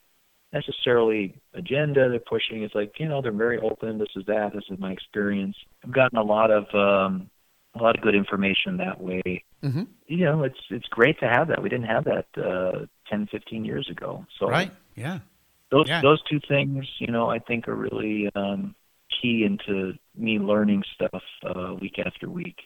[0.53, 2.63] necessarily agenda they're pushing.
[2.63, 3.99] It's like you know they're very open.
[3.99, 4.53] This is that.
[4.55, 5.57] This is my experience.
[5.85, 7.31] I've gotten a lot of um,
[7.79, 9.45] a lot of good information that way.
[9.63, 9.83] Mm-hmm.
[10.07, 11.63] You know, it's it's great to have that.
[11.63, 14.25] We didn't have that uh, 10, 15 years ago.
[14.39, 15.19] So right, yeah.
[15.75, 16.01] Those yeah.
[16.03, 18.77] those two things, you know, I think are really um,
[19.21, 22.57] key into me learning stuff uh, week after week.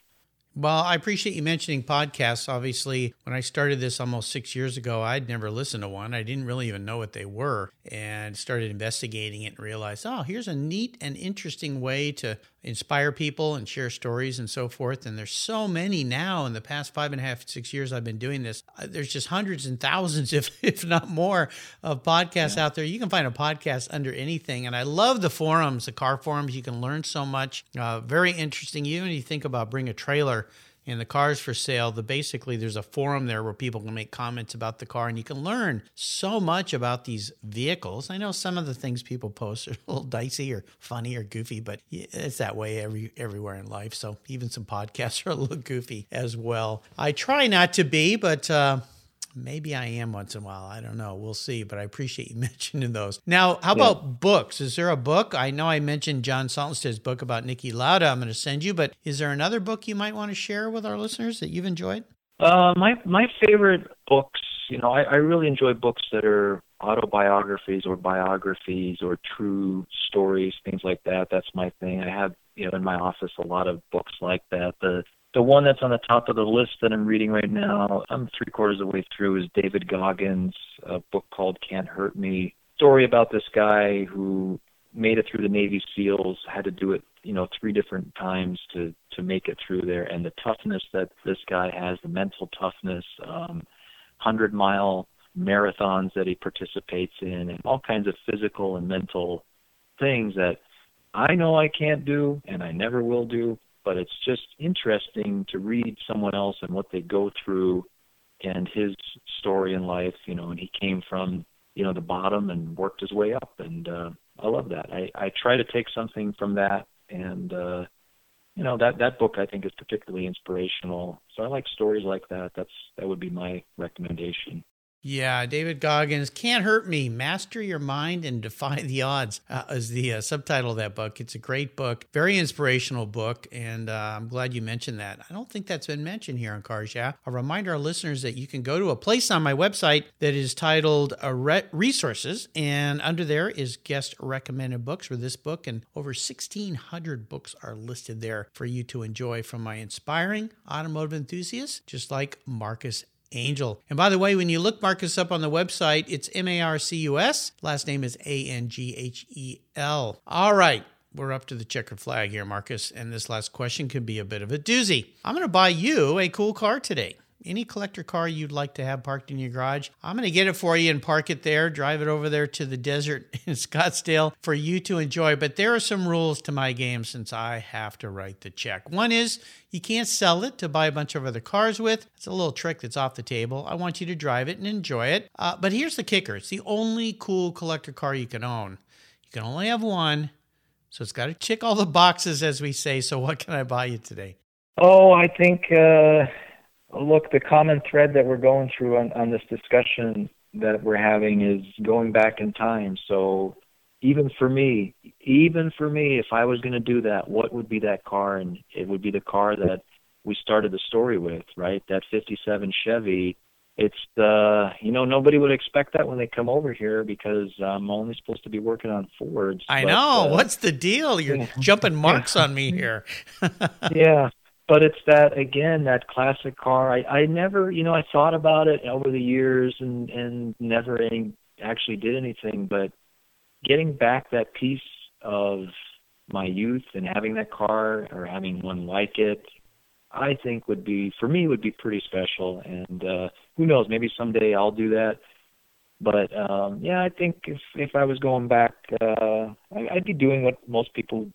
[0.54, 2.50] Well, I appreciate you mentioning podcasts.
[2.50, 6.12] Obviously, when I started this almost six years ago, I'd never listened to one.
[6.12, 10.22] I didn't really even know what they were and started investigating it and realized, oh,
[10.22, 15.06] here's a neat and interesting way to inspire people and share stories and so forth.
[15.06, 18.04] And there's so many now in the past five and a half, six years I've
[18.04, 18.64] been doing this.
[18.76, 21.48] Uh, there's just hundreds and thousands, if, if not more,
[21.82, 22.66] of podcasts yeah.
[22.66, 22.84] out there.
[22.84, 24.66] You can find a podcast under anything.
[24.66, 26.54] And I love the forums, the car forums.
[26.56, 27.64] You can learn so much.
[27.78, 28.86] Uh, very interesting.
[28.86, 30.48] Even if you think about bring a trailer
[30.88, 34.10] and the cars for sale the basically there's a forum there where people can make
[34.10, 38.10] comments about the car and you can learn so much about these vehicles.
[38.10, 41.22] I know some of the things people post are a little dicey or funny or
[41.22, 43.94] goofy but it's that way every everywhere in life.
[43.94, 46.82] So even some podcasts are a little goofy as well.
[46.96, 48.80] I try not to be but uh,
[49.34, 50.64] Maybe I am once in a while.
[50.64, 51.14] I don't know.
[51.14, 51.62] We'll see.
[51.62, 53.20] But I appreciate you mentioning those.
[53.26, 54.60] Now, how about books?
[54.60, 55.34] Is there a book?
[55.34, 58.06] I know I mentioned John Saltonsted's book about Niki Lauda.
[58.06, 58.74] I'm going to send you.
[58.74, 61.66] But is there another book you might want to share with our listeners that you've
[61.66, 62.04] enjoyed?
[62.40, 64.40] Uh, my my favorite books.
[64.70, 70.54] You know, I, I really enjoy books that are autobiographies or biographies or true stories,
[70.64, 71.28] things like that.
[71.30, 72.00] That's my thing.
[72.00, 74.74] I have you know in my office a lot of books like that.
[74.80, 75.02] The
[75.38, 78.28] the one that's on the top of the list that I'm reading right now, I'm
[78.36, 82.56] three quarters of the way through, is David Goggins' a book called Can't Hurt Me.
[82.74, 84.58] Story about this guy who
[84.92, 88.58] made it through the Navy SEALs, had to do it, you know, three different times
[88.72, 92.50] to to make it through there, and the toughness that this guy has, the mental
[92.60, 93.62] toughness, um,
[94.16, 95.06] hundred mile
[95.38, 99.44] marathons that he participates in, and all kinds of physical and mental
[100.00, 100.56] things that
[101.14, 103.56] I know I can't do and I never will do,
[103.88, 107.82] but it's just interesting to read someone else and what they go through
[108.42, 108.94] and his
[109.38, 111.42] story in life, you know, and he came from,
[111.74, 114.92] you know, the bottom and worked his way up and uh I love that.
[114.92, 117.86] I I try to take something from that and uh
[118.56, 121.22] you know that that book I think is particularly inspirational.
[121.34, 122.50] So I like stories like that.
[122.54, 124.62] That's that would be my recommendation.
[125.08, 129.88] Yeah, David Goggins, Can't Hurt Me, Master Your Mind and Defy the Odds uh, is
[129.88, 131.18] the uh, subtitle of that book.
[131.18, 135.20] It's a great book, very inspirational book, and uh, I'm glad you mentioned that.
[135.20, 137.12] I don't think that's been mentioned here on Cars Yeah.
[137.26, 140.34] I'll remind our listeners that you can go to a place on my website that
[140.34, 145.86] is titled uh, Resources, and under there is guest recommended books for this book, and
[145.96, 151.80] over 1,600 books are listed there for you to enjoy from my inspiring automotive enthusiasts,
[151.86, 153.78] just like Marcus Anghel.
[153.88, 156.60] And by the way, when you look Marcus up on the website, it's M A
[156.60, 157.52] R C U S.
[157.62, 160.20] Last name is A N G H E L.
[160.26, 160.84] All right.
[161.14, 164.24] We're up to the checkered flag here, Marcus, and this last question could be a
[164.24, 165.06] bit of a doozy.
[165.24, 167.16] I'm going to buy you a cool car today
[167.48, 170.46] any collector car you'd like to have parked in your garage, I'm going to get
[170.46, 173.54] it for you and park it there, drive it over there to the desert in
[173.54, 175.36] Scottsdale for you to enjoy.
[175.36, 178.90] But there are some rules to my game since I have to write the check.
[178.90, 182.06] One is you can't sell it to buy a bunch of other cars with.
[182.16, 183.66] It's a little trick that's off the table.
[183.68, 185.30] I want you to drive it and enjoy it.
[185.38, 188.78] Uh, but here's the kicker it's the only cool collector car you can own.
[189.24, 190.30] You can only have one.
[190.90, 193.00] So it's got to tick all the boxes, as we say.
[193.00, 194.36] So, what can I buy you today?
[194.78, 196.26] Oh, I think uh,
[196.92, 201.42] Look, the common thread that we're going through on, on this discussion that we're having
[201.42, 202.96] is going back in time.
[203.06, 203.56] So
[204.00, 207.68] even for me, even for me, if I was going to do that, what would
[207.68, 208.36] be that car?
[208.36, 209.82] And it would be the car that
[210.24, 211.82] we started the story with, right?
[211.88, 213.36] That 57 Chevy.
[213.76, 217.90] It's the, you know, nobody would expect that when they come over here because I'm
[217.90, 219.64] only supposed to be working on Fords.
[219.68, 220.22] I but, know.
[220.22, 221.20] Uh, What's the deal?
[221.20, 223.04] You're jumping marks on me here.
[223.92, 224.30] yeah
[224.68, 226.92] but it's that again that classic car.
[226.92, 231.00] I i never you know i thought about it over the years and and never
[231.02, 232.92] any actually did anything but
[233.64, 234.80] getting back that piece
[235.22, 235.64] of
[236.32, 239.42] my youth and having that car or having one like it
[240.12, 242.62] i think would be for me would be pretty special.
[242.64, 245.18] And uh who knows maybe someday i'll do that.
[246.00, 250.14] But um yeah i think if if i was going back uh I, i'd be
[250.14, 251.28] doing what most people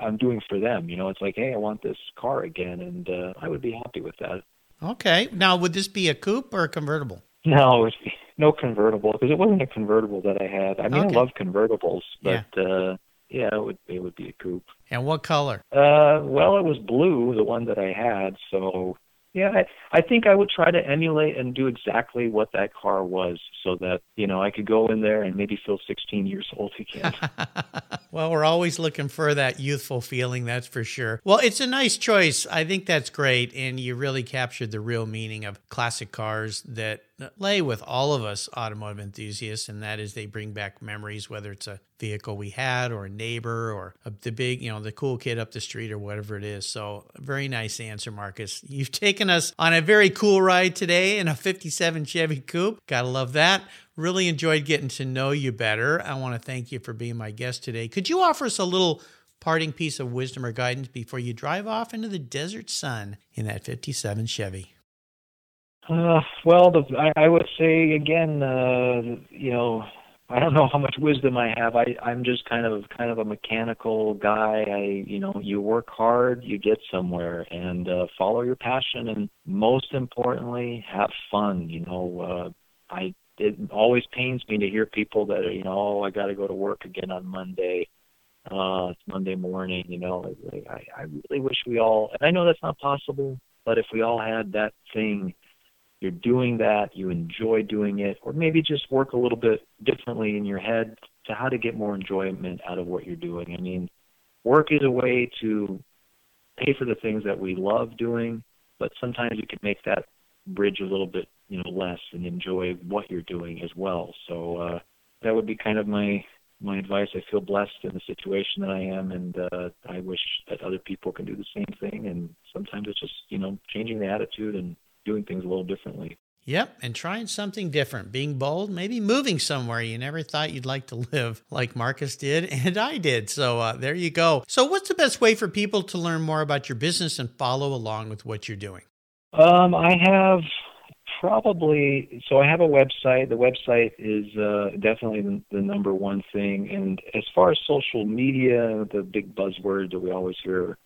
[0.00, 0.88] I'm doing for them.
[0.88, 3.72] You know, it's like, hey, I want this car again, and uh, I would be
[3.72, 4.42] happy with that.
[4.82, 5.28] Okay.
[5.32, 7.22] Now, would this be a coupe or a convertible?
[7.44, 7.90] No,
[8.38, 10.80] no convertible because it wasn't a convertible that I had.
[10.80, 11.16] I mean, Okay.
[11.16, 12.96] I love convertibles, but uh,
[13.28, 14.64] yeah, it would it would be a coupe.
[14.90, 15.62] And what color?
[15.72, 18.36] Uh, well, it was blue, the one that I had.
[18.50, 18.96] So
[19.32, 23.04] yeah, I, I think I would try to emulate and do exactly what that car
[23.04, 26.48] was, so that you know I could go in there and maybe feel 16 years
[26.56, 27.14] old again.
[28.10, 31.20] well, we're always looking for that youthful feeling, that's for sure.
[31.24, 32.46] Well, it's a nice choice.
[32.50, 33.54] I think that's great.
[33.54, 37.02] And you really captured the real meaning of classic cars that
[37.38, 41.52] lay with all of us automotive enthusiasts, and that is they bring back memories, whether
[41.52, 44.92] it's a vehicle we had or a neighbor or a, the big, you know, the
[44.92, 46.66] cool kid up the street or whatever it is.
[46.66, 48.62] So, very nice answer, Marcus.
[48.66, 52.80] You've taken us on a very cool ride today in a 57 Chevy Coupe.
[52.86, 53.62] Gotta love that.
[53.96, 56.02] Really enjoyed getting to know you better.
[56.02, 57.88] I want to thank you for being my guest today.
[57.88, 59.02] Could you offer us a little
[59.40, 63.46] parting piece of wisdom or guidance before you drive off into the desert sun in
[63.46, 64.74] that 57 Chevy?
[65.90, 69.82] Uh, well, the, I, I would say again, uh, you know,
[70.28, 71.74] I don't know how much wisdom I have.
[71.74, 74.64] I, I'm just kind of kind of a mechanical guy.
[74.68, 79.28] I, you know, you work hard, you get somewhere, and uh, follow your passion, and
[79.44, 81.68] most importantly, have fun.
[81.68, 82.52] You know,
[82.90, 86.10] uh, I it always pains me to hear people that are, you know, oh, I
[86.10, 87.88] got to go to work again on Monday.
[88.48, 89.84] Uh, it's Monday morning.
[89.88, 93.40] You know, like, I, I really wish we all, and I know that's not possible,
[93.64, 95.34] but if we all had that thing
[96.00, 100.36] you're doing that, you enjoy doing it, or maybe just work a little bit differently
[100.36, 100.96] in your head
[101.26, 103.54] to how to get more enjoyment out of what you're doing.
[103.56, 103.88] I mean,
[104.44, 105.82] work is a way to
[106.58, 108.42] pay for the things that we love doing,
[108.78, 110.06] but sometimes you can make that
[110.46, 114.14] bridge a little bit, you know, less and enjoy what you're doing as well.
[114.28, 114.78] So uh
[115.22, 116.24] that would be kind of my
[116.62, 117.08] my advice.
[117.14, 120.78] I feel blessed in the situation that I am and uh I wish that other
[120.78, 124.54] people can do the same thing and sometimes it's just, you know, changing the attitude
[124.54, 124.76] and
[125.10, 126.16] doing things a little differently.
[126.44, 130.86] Yep, and trying something different, being bold, maybe moving somewhere you never thought you'd like
[130.86, 133.28] to live, like Marcus did and I did.
[133.28, 134.44] So uh, there you go.
[134.48, 137.74] So, what's the best way for people to learn more about your business and follow
[137.74, 138.82] along with what you're doing?
[139.32, 140.40] Um, I have
[141.20, 143.28] probably so I have a website.
[143.28, 146.70] The website is uh, definitely the, the number one thing.
[146.70, 150.78] And as far as social media, the big buzzword that we always hear,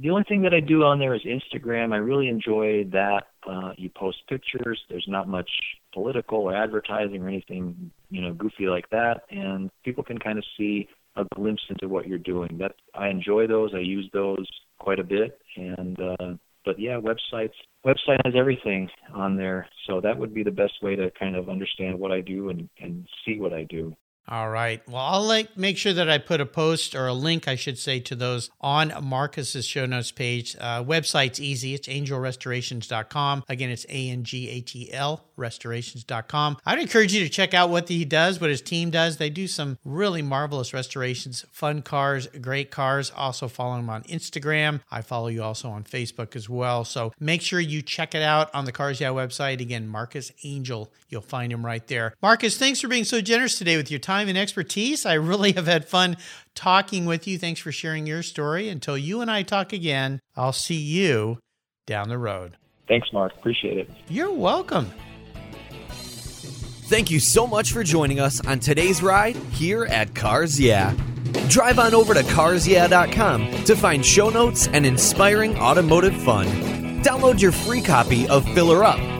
[0.00, 1.92] the only thing that I do on there is Instagram.
[1.92, 3.24] I really enjoy that.
[3.48, 4.80] Uh, you post pictures.
[4.88, 5.50] There's not much
[5.92, 10.44] political or advertising or anything, you know, goofy like that, and people can kind of
[10.56, 12.56] see a glimpse into what you're doing.
[12.58, 13.72] That I enjoy those.
[13.74, 14.46] I use those
[14.78, 17.52] quite a bit, and uh, but yeah, websites.
[17.84, 21.50] Website has everything on there, so that would be the best way to kind of
[21.50, 23.94] understand what I do and and see what I do.
[24.26, 24.86] All right.
[24.88, 27.78] Well, I'll like make sure that I put a post or a link, I should
[27.78, 30.56] say, to those on Marcus's show notes page.
[30.58, 31.74] Uh, website's easy.
[31.74, 33.44] It's anghelrestorations.com.
[33.48, 36.58] Again, it's A N G A T L restorations.com.
[36.64, 39.16] I'd encourage you to check out what he does, what his team does.
[39.16, 43.10] They do some really marvelous restorations, fun cars, great cars.
[43.14, 44.80] Also follow him on Instagram.
[44.92, 46.84] I follow you also on Facebook as well.
[46.84, 49.60] So make sure you check it out on the Cars Yeah website.
[49.60, 50.88] Again, Marcus Anghel.
[51.08, 52.14] You'll find him right there.
[52.22, 55.04] Marcus, thanks for being so generous today with your time and expertise.
[55.04, 56.16] I really have had fun
[56.54, 57.38] talking with you.
[57.38, 58.68] Thanks for sharing your story.
[58.68, 61.38] Until you and I talk again, I'll see you
[61.86, 62.56] down the road.
[62.88, 63.32] Thanks, Mark.
[63.38, 63.90] Appreciate it.
[64.08, 64.90] You're welcome.
[66.86, 70.94] Thank you so much for joining us on today's ride here at Cars Yeah.
[71.48, 76.46] Drive on over to carsyeah.com to find show notes and inspiring automotive fun.
[77.02, 78.98] Download your free copy of Filler Up,